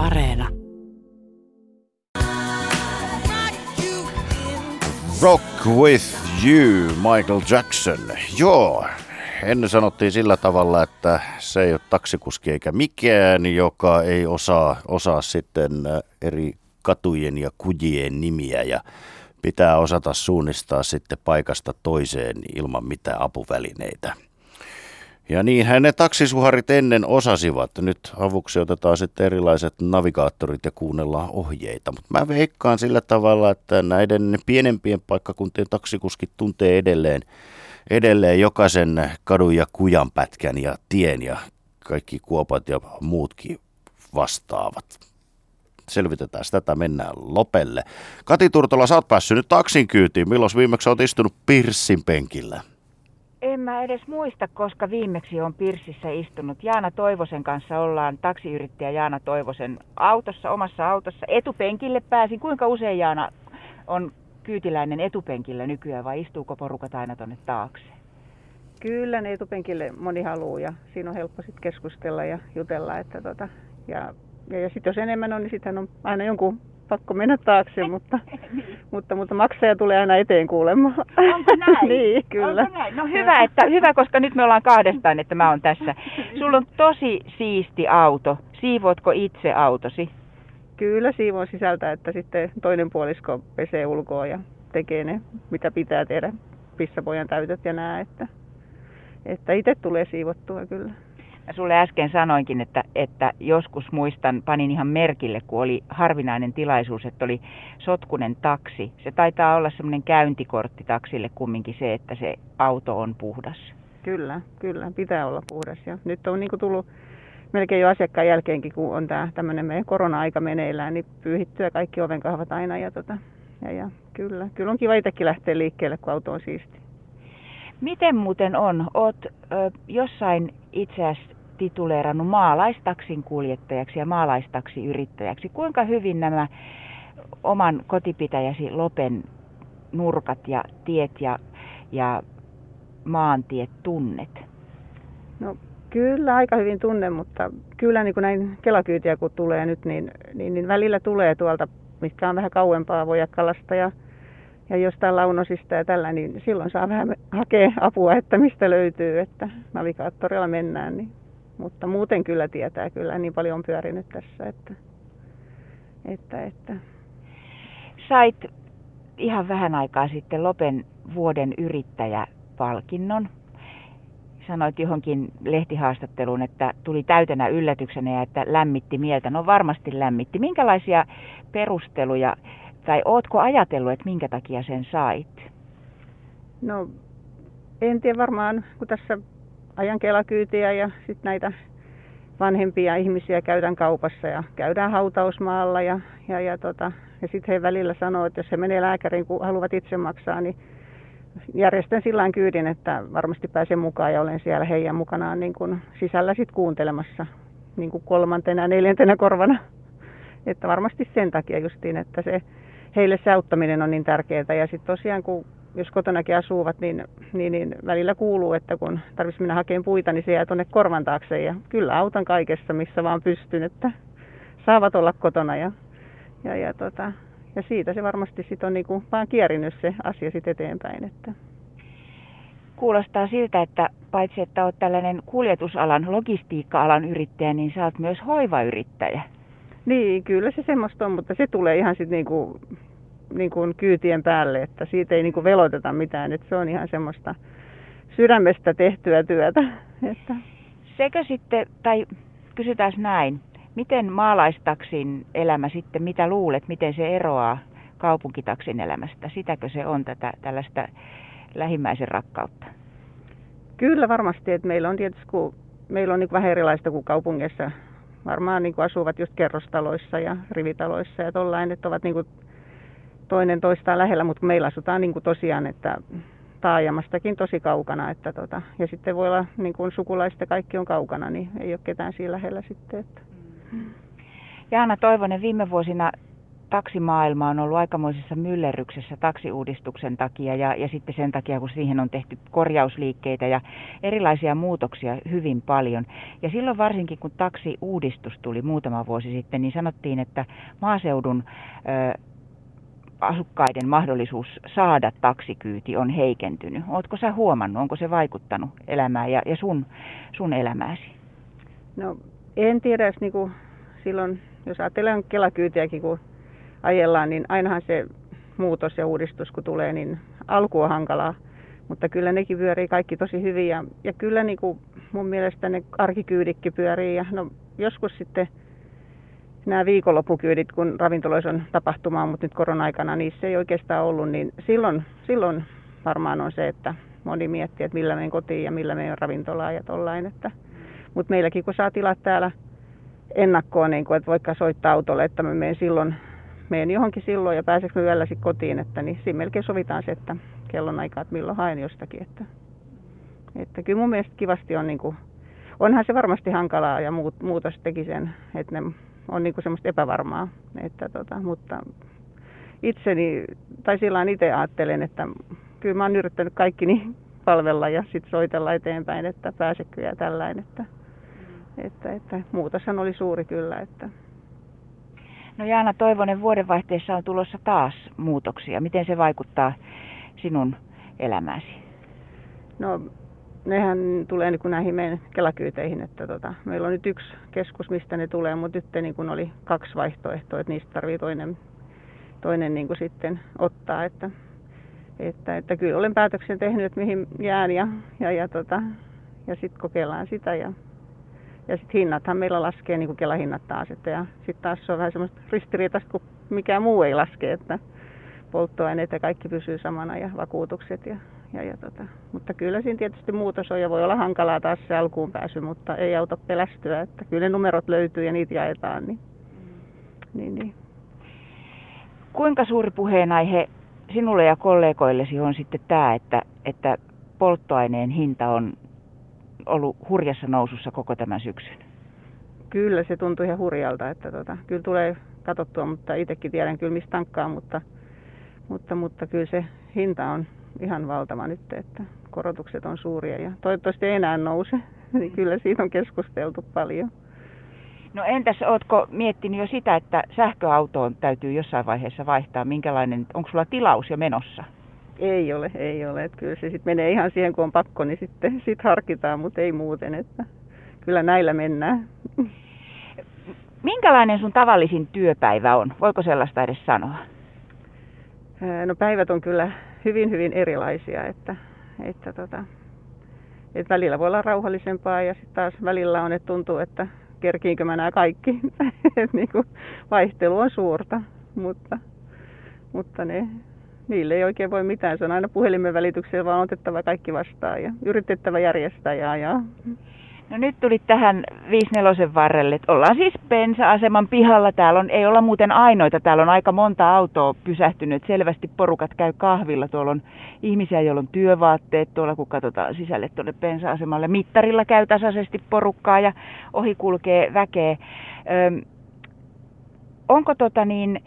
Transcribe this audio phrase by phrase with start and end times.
[0.00, 0.48] Areena.
[5.22, 6.04] Rock with
[6.44, 7.98] you, Michael Jackson.
[8.38, 8.86] Joo,
[9.42, 15.22] ennen sanottiin sillä tavalla, että se ei ole taksikuski eikä mikään, joka ei osaa, osaa
[15.22, 18.80] sitten äh, eri katujen ja kujien nimiä ja
[19.42, 24.14] pitää osata suunnistaa sitten paikasta toiseen ilman mitään apuvälineitä.
[25.30, 27.70] Ja niinhän ne taksisuharit ennen osasivat.
[27.80, 31.92] Nyt avuksi otetaan sitten erilaiset navigaattorit ja kuunnellaan ohjeita.
[31.92, 37.22] Mutta mä veikkaan sillä tavalla, että näiden pienempien paikkakuntien taksikuskit tuntee edelleen,
[37.90, 41.36] edelleen jokaisen kadun ja kujan pätkän ja tien ja
[41.84, 43.58] kaikki kuopat ja muutkin
[44.14, 45.00] vastaavat.
[45.88, 47.84] Selvitetään tätä, mennään lopelle.
[48.24, 50.28] Kati Turtola, sä oot päässyt nyt taksin kyytiin.
[50.28, 52.69] Milloin viimeksi oot istunut Pirssin penkillä?
[53.42, 56.62] En mä edes muista, koska viimeksi on Pirssissä istunut.
[56.62, 61.26] Jaana Toivosen kanssa ollaan taksiyrittäjä Jaana Toivosen autossa, omassa autossa.
[61.28, 62.40] Etupenkille pääsin.
[62.40, 63.28] Kuinka usein Jaana
[63.86, 67.84] on kyytiläinen etupenkillä nykyään vai istuuko porukat aina tuonne taakse?
[68.80, 72.98] Kyllä ne etupenkille moni haluaa ja siinä on helppo sitten keskustella ja jutella.
[72.98, 73.48] Että tota,
[73.88, 74.14] ja
[74.50, 76.60] ja, ja sitten jos enemmän on, niin sitten on aina jonkun
[76.90, 78.18] pakko mennä taakse, mutta,
[78.52, 78.78] niin.
[78.90, 80.88] mutta, mutta maksaja tulee aina eteen kuulemma.
[81.34, 81.88] Onko näin?
[81.88, 82.62] niin, kyllä.
[82.62, 82.96] Onko näin?
[82.96, 85.94] No hyvä, että, hyvä, koska nyt me ollaan kahdestaan, että mä oon tässä.
[86.38, 88.38] Sulla on tosi siisti auto.
[88.60, 90.10] Siivootko itse autosi?
[90.76, 94.38] Kyllä siivoon sisältä, että sitten toinen puolisko pesee ulkoa ja
[94.72, 96.32] tekee ne, mitä pitää tehdä,
[96.76, 98.26] pissapojan täytöt ja nää, että,
[99.26, 100.90] että itse tulee siivottua kyllä.
[101.46, 107.06] Mä sulle äsken sanoinkin, että, että joskus muistan, panin ihan merkille, kun oli harvinainen tilaisuus,
[107.06, 107.40] että oli
[107.78, 108.92] sotkunen taksi.
[109.04, 113.72] Se taitaa olla semmoinen käyntikortti taksille kumminkin se, että se auto on puhdas.
[114.02, 115.78] Kyllä, kyllä, pitää olla puhdas.
[115.86, 116.86] Ja nyt on niin tullut
[117.52, 122.52] melkein jo asiakkaan jälkeenkin, kun on tämä tämmöinen meidän korona-aika meneillään, niin pyyhittyä kaikki ovenkahvat
[122.52, 122.78] aina.
[122.78, 123.18] Ja, tota,
[123.62, 126.79] ja, ja kyllä, kyllä on kiva itsekin lähteä liikkeelle, kun auto on siisti.
[127.80, 128.86] Miten muuten on?
[128.94, 135.48] Oot ö, jossain itse asiassa tituleerannut maalaistaksin kuljettajaksi ja maalaistaksiyrittäjäksi.
[135.48, 136.46] Kuinka hyvin nämä
[137.44, 139.24] oman kotipitäjäsi Lopen
[139.92, 141.38] nurkat ja tiet ja,
[141.92, 142.22] ja
[143.04, 144.40] maantiet tunnet?
[145.40, 145.56] No
[145.90, 150.54] kyllä aika hyvin tunnen, mutta kyllä niin kuin näin kelakyytiä kun tulee nyt, niin, niin,
[150.54, 151.68] niin välillä tulee tuolta,
[152.00, 153.92] mitkä on vähän kauempaa Vojakkalasta ja,
[154.70, 159.48] ja jostain launosista ja tällä, niin silloin saa vähän hakea apua, että mistä löytyy, että
[159.72, 161.12] navigaattorilla mennään, niin
[161.60, 164.74] mutta muuten kyllä tietää, kyllä niin paljon on pyörinyt tässä, että,
[166.04, 166.76] että, että.
[168.08, 168.44] Sait
[169.18, 173.28] ihan vähän aikaa sitten Lopen vuoden yrittäjäpalkinnon.
[174.46, 179.30] Sanoit johonkin lehtihaastatteluun, että tuli täytenä yllätyksenä ja että lämmitti mieltä.
[179.30, 180.38] No varmasti lämmitti.
[180.38, 181.06] Minkälaisia
[181.52, 182.36] perusteluja
[182.90, 185.50] tai ootko ajatellut, että minkä takia sen sait?
[186.62, 186.88] No
[187.80, 189.18] en tiedä varmaan, kun tässä
[189.76, 191.52] ajan kelakyytiä ja sitten näitä
[192.40, 196.92] vanhempia ihmisiä käydään kaupassa ja käydään hautausmaalla ja, ja, ja, tota,
[197.22, 200.56] ja sitten he välillä sanoo, että jos he menee lääkäriin, kun haluavat itse maksaa, niin
[201.54, 206.34] järjestän sillä kyydin, että varmasti pääsen mukaan ja olen siellä heidän mukanaan niin kuin sisällä
[206.34, 207.26] sit kuuntelemassa
[207.76, 209.58] niin kuin kolmantena ja neljäntenä korvana.
[210.46, 212.42] Että varmasti sen takia justiin, että se
[212.96, 214.54] heille se auttaminen on niin tärkeää.
[214.58, 219.42] Ja sitten tosiaan kun jos kotonakin asuvat, niin, niin, niin välillä kuuluu, että kun tarvitsisi
[219.42, 221.42] mennä hakemaan puita, niin se jää tuonne korvan taakse.
[221.42, 223.90] Ja kyllä autan kaikessa, missä vaan pystyn, että
[224.66, 225.56] saavat olla kotona.
[225.56, 225.72] Ja,
[226.44, 227.12] ja, ja, tota,
[227.56, 231.04] ja siitä se varmasti sitten on niinku vaan kierinyt se asia sitten eteenpäin.
[231.04, 231.32] Että.
[232.76, 239.22] Kuulostaa siltä, että paitsi että olet tällainen kuljetusalan, logistiikka-alan yrittäjä, niin sä oot myös hoivayrittäjä.
[239.86, 242.60] Niin, kyllä se semmoista on, mutta se tulee ihan sitten niinku
[243.34, 246.88] niin kuin kyytien päälle, että siitä ei niin kuin veloteta mitään, että se on ihan
[246.88, 247.34] semmoista
[248.16, 249.60] sydämestä tehtyä työtä.
[250.12, 250.34] Että.
[250.96, 252.06] Sekö sitten, tai
[252.54, 253.40] kysytään näin,
[253.74, 257.58] miten maalaistaksin elämä sitten, mitä luulet, miten se eroaa
[257.98, 259.30] kaupunkitaksin elämästä?
[259.34, 260.88] Sitäkö se on tätä tällaista
[261.54, 262.66] lähimmäisen rakkautta?
[263.76, 265.54] Kyllä varmasti, että meillä on tietysti, kun
[265.88, 267.70] meillä on niin vähän erilaista kuin kaupungeissa.
[268.24, 272.26] Varmaan niin kuin asuvat just kerrostaloissa ja rivitaloissa ja tollain, että ovat niin kuin
[273.28, 275.96] toinen toistaan lähellä, mutta meillä asutaan niin kuin tosiaan, että
[276.60, 278.10] taajamastakin tosi kaukana.
[278.10, 281.80] Että tota, ja sitten voi olla niin kuin sukulaista kaikki on kaukana, niin ei ole
[281.84, 283.00] ketään siinä lähellä sitten.
[283.00, 283.20] Että.
[284.70, 286.12] Jaana Toivonen, viime vuosina
[286.70, 292.10] taksimaailma on ollut aikamoisessa myllerryksessä taksiuudistuksen takia ja, ja sitten sen takia, kun siihen on
[292.10, 293.60] tehty korjausliikkeitä ja
[294.02, 296.06] erilaisia muutoksia hyvin paljon.
[296.42, 300.44] Ja silloin varsinkin, kun taksiuudistus tuli muutama vuosi sitten, niin sanottiin, että
[300.80, 301.44] maaseudun
[301.88, 302.18] ö,
[303.20, 306.84] asukkaiden mahdollisuus saada taksikyyti on heikentynyt.
[306.88, 309.86] Oletko sä huomannut, onko se vaikuttanut elämään ja, ja sun,
[310.36, 311.02] sun elämääsi?
[311.96, 312.16] No
[312.56, 313.52] en tiedä, jos niin kuin
[314.04, 316.18] silloin, jos ajatellaan kelakyytiäkin, kun
[316.82, 318.06] ajellaan, niin ainahan se
[318.56, 320.18] muutos ja uudistus, kun tulee, niin
[320.48, 321.34] alku on hankalaa.
[321.88, 324.78] Mutta kyllä nekin pyörii kaikki tosi hyvin ja, ja kyllä niin kuin
[325.12, 328.48] mun mielestä ne arkikyydikki pyörii ja no, joskus sitten
[329.66, 335.02] nämä viikonloppukyydit, kun ravintoloissa on tapahtumaa, mutta nyt korona-aikana niissä ei oikeastaan ollut, niin silloin,
[335.26, 335.64] silloin
[336.04, 336.94] varmaan on se, että
[337.24, 340.26] moni miettii, että millä menen kotiin ja millä menen ravintolaan ja tollain.
[340.26, 340.50] Että,
[341.14, 342.50] mutta meilläkin kun saa tilat täällä
[343.34, 346.14] ennakkoon, niin kuin, että vaikka soittaa autolle, että mä menen silloin,
[346.70, 350.36] menen johonkin silloin ja pääseekö yöllä sitten kotiin, että niin siinä melkein sovitaan se, että
[350.68, 352.22] kellon aikaa, että milloin haen jostakin.
[352.22, 352.44] Että,
[353.56, 355.16] että kyllä mun mielestä kivasti on niin kuin,
[355.80, 358.92] onhan se varmasti hankalaa ja muut, muutos teki sen, että ne
[359.28, 360.48] on niin kuin semmoista epävarmaa.
[360.80, 361.80] Että tota, mutta
[362.82, 363.44] itseni,
[363.82, 365.28] tai sillä itse ajattelen, että
[365.80, 370.64] kyllä mä oon yrittänyt kaikki niin palvella ja sitten soitella eteenpäin, että pääsekö ja tällainen.
[370.64, 370.84] Että,
[371.78, 373.80] että, että muutoshan oli suuri kyllä.
[373.80, 374.08] Että.
[375.60, 378.80] No Jaana Toivonen, vuodenvaihteessa on tulossa taas muutoksia.
[378.80, 379.72] Miten se vaikuttaa
[380.36, 380.76] sinun
[381.18, 381.66] elämääsi?
[382.78, 383.00] No
[383.64, 383.98] nehän
[384.28, 388.26] tulee niin kuin näihin meidän kelakyyteihin, että tota, meillä on nyt yksi keskus, mistä ne
[388.26, 391.58] tulee, mutta nyt niin kuin oli kaksi vaihtoehtoa, että niistä tarvii toinen,
[392.40, 394.30] toinen niin kuin sitten ottaa, että,
[395.18, 397.88] että, että kyllä olen päätöksen tehnyt, että mihin jään ja,
[398.20, 398.82] ja, ja, tota,
[399.46, 400.72] ja sitten kokeillaan sitä ja,
[401.70, 404.98] ja sitten hinnathan meillä laskee niin kuin kelahinnat taas, että ja sitten taas se on
[404.98, 406.20] vähän semmoista ristiriitaista, kun
[406.50, 407.78] mikään muu ei laske, että
[408.50, 411.16] polttoaineet ja kaikki pysyy samana ja vakuutukset ja
[411.52, 414.96] ja, ja tota, mutta kyllä siinä tietysti muutos on ja voi olla hankalaa taas se
[414.96, 419.06] alkuun pääsy, mutta ei auta pelästyä, että kyllä ne numerot löytyy ja niitä jaetaan.
[419.06, 419.18] Niin,
[420.34, 420.74] niin, niin.
[422.32, 423.68] Kuinka suuri puheenaihe
[424.12, 426.98] sinulle ja kollegoillesi on sitten tämä, että, että
[427.38, 428.72] polttoaineen hinta on
[429.66, 431.78] ollut hurjassa nousussa koko tämän syksyn?
[432.70, 437.10] Kyllä se tuntuu ihan hurjalta, että tota, kyllä tulee katsottua, mutta itsekin tiedän kyllä mistä
[437.10, 437.80] tankkaa, mutta,
[438.68, 439.64] mutta, mutta kyllä se
[439.96, 440.46] hinta on
[440.80, 444.80] ihan valtava nyt, että korotukset on suuria ja toivottavasti ei enää nouse.
[445.12, 447.10] Niin kyllä siitä on keskusteltu paljon.
[448.14, 452.64] No entäs, ootko miettinyt jo sitä, että sähköautoon täytyy jossain vaiheessa vaihtaa?
[452.64, 454.64] Minkälainen, onko sulla tilaus jo menossa?
[455.20, 456.24] Ei ole, ei ole.
[456.24, 459.60] Että kyllä se sitten menee ihan siihen, kun on pakko, niin sitten sit harkitaan, mutta
[459.60, 460.14] ei muuten.
[460.14, 460.44] Että
[461.00, 462.08] kyllä näillä mennään.
[463.82, 465.92] Minkälainen sun tavallisin työpäivä on?
[466.00, 467.16] Voiko sellaista edes sanoa?
[468.86, 469.72] No päivät on kyllä
[470.04, 471.56] hyvin, hyvin erilaisia, että,
[472.02, 472.64] että, tota,
[473.74, 477.06] että välillä voi olla rauhallisempaa ja sitten taas välillä on, että tuntuu, että
[477.40, 478.60] kerkiinkö mä nämä kaikki.
[479.16, 479.66] että niin kuin
[480.10, 481.20] vaihtelu on suurta,
[481.54, 481.98] mutta,
[482.92, 483.48] mutta ne,
[484.10, 485.18] niille ei oikein voi mitään.
[485.18, 489.60] Se on aina puhelimen välityksellä vaan otettava kaikki vastaan ja yritettävä järjestää ja,
[490.50, 492.80] No nyt tuli tähän 54 varrelle.
[492.88, 494.72] Ollaan siis bensa-aseman pihalla.
[494.72, 496.20] Täällä on, ei olla muuten ainoita.
[496.20, 498.22] Täällä on aika monta autoa pysähtynyt.
[498.26, 499.88] Selvästi porukat käy kahvilla.
[499.88, 500.22] Tuolla on
[500.62, 502.08] ihmisiä, joilla on työvaatteet.
[502.14, 504.28] Tuolla kun katsotaan sisälle tuonne bensa-asemalle.
[504.28, 506.32] Mittarilla käy tasaisesti porukkaa ja
[506.72, 507.96] ohi kulkee väkeä.
[508.66, 508.82] Öm,
[510.28, 511.20] onko tota niin,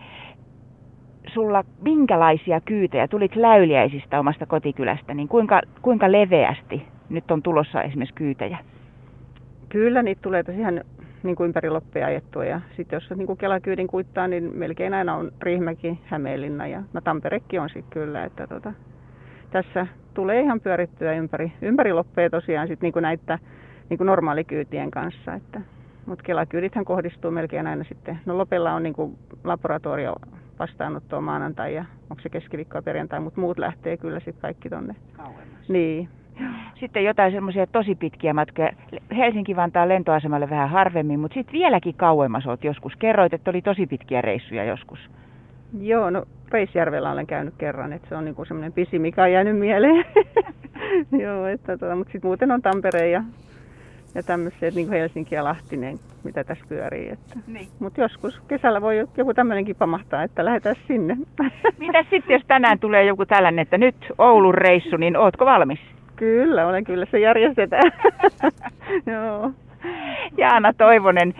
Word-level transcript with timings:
sulla 1.34 1.64
minkälaisia 1.82 2.62
kyytejä? 2.62 3.08
Tulit 3.08 3.36
läyliäisistä 3.36 4.20
omasta 4.20 4.46
kotikylästä, 4.46 5.14
niin 5.14 5.28
kuinka, 5.28 5.62
kuinka 5.82 6.12
leveästi 6.12 6.86
nyt 7.10 7.32
on 7.32 7.44
tulossa 7.44 7.82
esimerkiksi 7.82 8.16
kyytejä? 8.16 8.58
Kyllä 9.70 10.04
niitä 10.04 10.22
tulee 10.22 10.44
tosiaan 10.44 10.82
niin 11.24 11.36
kuin 11.36 11.46
ympäri 11.46 11.70
loppia 11.70 12.06
ajettua. 12.06 12.46
Ja 12.46 12.62
sitten 12.78 12.98
jos 12.98 13.10
niin 13.18 13.28
kuin 13.28 13.38
Kelakyydin 13.38 13.88
kuittaa, 13.88 14.28
niin 14.28 14.52
melkein 14.54 14.94
aina 14.94 15.16
on 15.16 15.32
Riihimäki, 15.42 16.00
Hämeenlinna 16.06 16.68
ja 16.68 16.84
no 16.94 17.02
Tamperekin 17.02 17.62
on 17.62 17.70
sitten 17.70 17.92
kyllä. 18.04 18.24
Että 18.24 18.48
tota, 18.48 18.74
tässä 19.52 19.88
tulee 20.14 20.42
ihan 20.42 20.62
pyörittyä 20.62 21.14
ympäri, 21.14 21.52
ympäri 21.62 21.94
loppeja 21.94 22.30
tosiaan 22.30 22.68
sit 22.68 22.82
niin 22.82 22.94
kuin 22.94 23.04
näitä 23.04 23.40
niin 23.90 23.98
kuin 23.98 24.06
normaalikyytien 24.06 24.92
kanssa. 24.92 25.34
Että, 25.34 25.62
mutta 26.06 26.24
Kelakyydithän 26.24 26.86
kohdistuu 26.86 27.32
melkein 27.32 27.68
aina 27.68 27.84
sitten. 27.84 28.20
No 28.26 28.38
Lopella 28.38 28.74
on 28.74 28.84
niin 28.84 28.94
kuin 28.94 29.18
laboratorio 29.44 30.16
vastaanottoa 30.60 31.22
maanantai 31.22 31.76
ja 31.76 31.86
onko 32.10 32.24
se 32.24 32.30
keskiviikko 32.30 32.78
ja 32.78 32.82
perjantai, 32.82 33.20
mutta 33.20 33.42
muut 33.42 33.58
lähtee 33.58 33.98
kyllä 33.98 34.20
sitten 34.20 34.42
kaikki 34.42 34.70
tonne. 34.70 34.96
Kauemmas. 35.18 35.70
Niin, 35.70 36.10
sitten 36.80 37.04
jotain 37.04 37.32
semmoisia 37.32 37.68
tosi 37.68 37.96
pitkiä 37.96 38.34
matkoja. 38.34 38.72
Helsinki-Vantaan 39.18 39.90
lentoasemalle 39.90 40.50
vähän 40.50 40.70
harvemmin, 40.70 41.20
mutta 41.20 41.34
sitten 41.34 41.54
vieläkin 41.54 41.96
kauemmas 41.96 42.48
olet 42.48 42.64
joskus. 42.64 42.94
Kerroit, 43.00 43.34
että 43.34 43.50
oli 43.50 43.62
tosi 43.62 43.88
pitkiä 43.88 44.22
reissuja 44.22 44.64
joskus. 44.64 45.00
Joo, 45.82 46.10
no 46.10 46.26
Reisjärvellä 46.52 47.12
olen 47.12 47.28
käynyt 47.28 47.54
kerran, 47.58 47.94
että 47.94 48.10
se 48.10 48.16
on 48.16 48.26
niinku 48.26 48.46
semmoinen 48.46 48.74
pisi, 48.74 49.00
mikä 49.00 49.24
on 49.24 49.32
jäänyt 49.32 49.58
mieleen. 49.58 50.06
Joo, 51.24 51.48
että 51.48 51.78
tota, 51.78 51.96
mutta 51.96 52.12
sitten 52.12 52.30
muuten 52.30 52.52
on 52.52 52.62
Tampere 52.62 53.10
ja, 53.10 53.24
ja 54.16 54.24
tämmöiset 54.24 54.76
niin 54.76 54.90
Helsinki 54.90 55.36
ja 55.36 55.44
Lahtinen, 55.44 56.00
mitä 56.24 56.44
tässä 56.44 56.66
pyörii. 56.70 57.10
Että. 57.10 57.40
Niin. 57.48 57.68
Mutta 57.80 58.02
joskus 58.02 58.40
kesällä 58.48 58.82
voi 58.82 59.08
joku 59.18 59.34
tämmöinenkin 59.34 59.76
pamahtaa, 59.76 60.24
että 60.24 60.46
lähdetään 60.46 60.76
sinne. 60.88 61.18
Mitä 61.80 62.04
sitten, 62.10 62.34
jos 62.34 62.44
tänään 62.48 62.80
tulee 62.80 63.06
joku 63.06 63.26
tällainen, 63.26 63.60
että 63.60 63.78
nyt 63.78 63.96
Oulun 64.18 64.54
reissu, 64.54 64.98
niin 64.98 65.18
ootko 65.18 65.46
valmis? 65.46 65.80
Kyllä, 66.16 66.68
olen 66.68 66.84
kyllä 66.84 67.06
se 67.12 67.20
järjestetään. 67.20 67.92
Joo. 69.14 69.52
Jaana 70.38 70.74
Toivonen, 70.74 71.34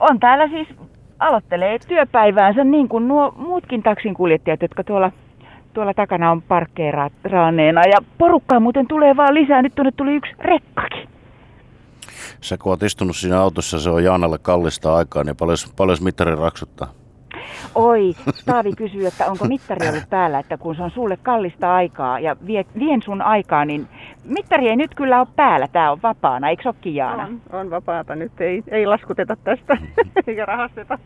on 0.00 0.20
täällä 0.20 0.48
siis 0.48 0.68
aloittelee 1.18 1.78
työpäiväänsä 1.88 2.64
niin 2.64 2.88
kuin 2.88 3.08
nuo 3.08 3.32
muutkin 3.36 3.82
taksinkuljettajat, 3.82 4.62
jotka 4.62 4.84
tuolla, 4.84 5.12
tuolla 5.72 5.94
takana 5.94 6.30
on 6.30 6.42
parkkeeraaneena. 6.42 7.80
Ja 7.80 7.98
porukkaa 8.18 8.60
muuten 8.60 8.86
tulee 8.86 9.16
vaan 9.16 9.34
lisää. 9.34 9.62
Nyt 9.62 9.74
tuonne 9.74 9.92
tuli 9.96 10.14
yksi 10.14 10.32
rekkakin. 10.38 10.87
Sä 12.40 12.58
kun 12.58 12.72
oot 12.72 12.82
istunut 12.82 13.16
siinä 13.16 13.40
autossa, 13.40 13.80
se 13.80 13.90
on 13.90 14.04
Jaanalle 14.04 14.38
kallista 14.38 14.96
aikaa, 14.96 15.24
niin 15.24 15.36
paljon, 15.36 15.56
paljon 15.76 15.98
mittari 16.00 16.36
raksuttaa? 16.36 16.92
Oi, 17.74 18.14
Taavi 18.46 18.72
kysyy, 18.72 19.06
että 19.06 19.26
onko 19.26 19.44
mittari 19.44 19.88
ollut 19.88 20.10
päällä, 20.10 20.38
että 20.38 20.56
kun 20.56 20.76
se 20.76 20.82
on 20.82 20.90
sulle 20.90 21.16
kallista 21.22 21.74
aikaa 21.74 22.20
ja 22.20 22.36
vie, 22.46 22.64
vien 22.78 23.02
sun 23.02 23.22
aikaa, 23.22 23.64
niin 23.64 23.88
mittari 24.24 24.68
ei 24.68 24.76
nyt 24.76 24.94
kyllä 24.94 25.18
ole 25.20 25.28
päällä, 25.36 25.68
tämä 25.68 25.90
on 25.90 26.02
vapaana, 26.02 26.48
eikö 26.48 26.62
se 26.62 26.68
ole 26.68 26.94
Jaana? 26.94 27.24
On, 27.24 27.40
on 27.52 27.70
vapaata 27.70 28.14
nyt, 28.14 28.40
ei, 28.40 28.62
ei 28.68 28.86
laskuteta 28.86 29.36
tästä 29.36 29.76
eikä 30.26 30.44
rahasteta. 30.44 30.98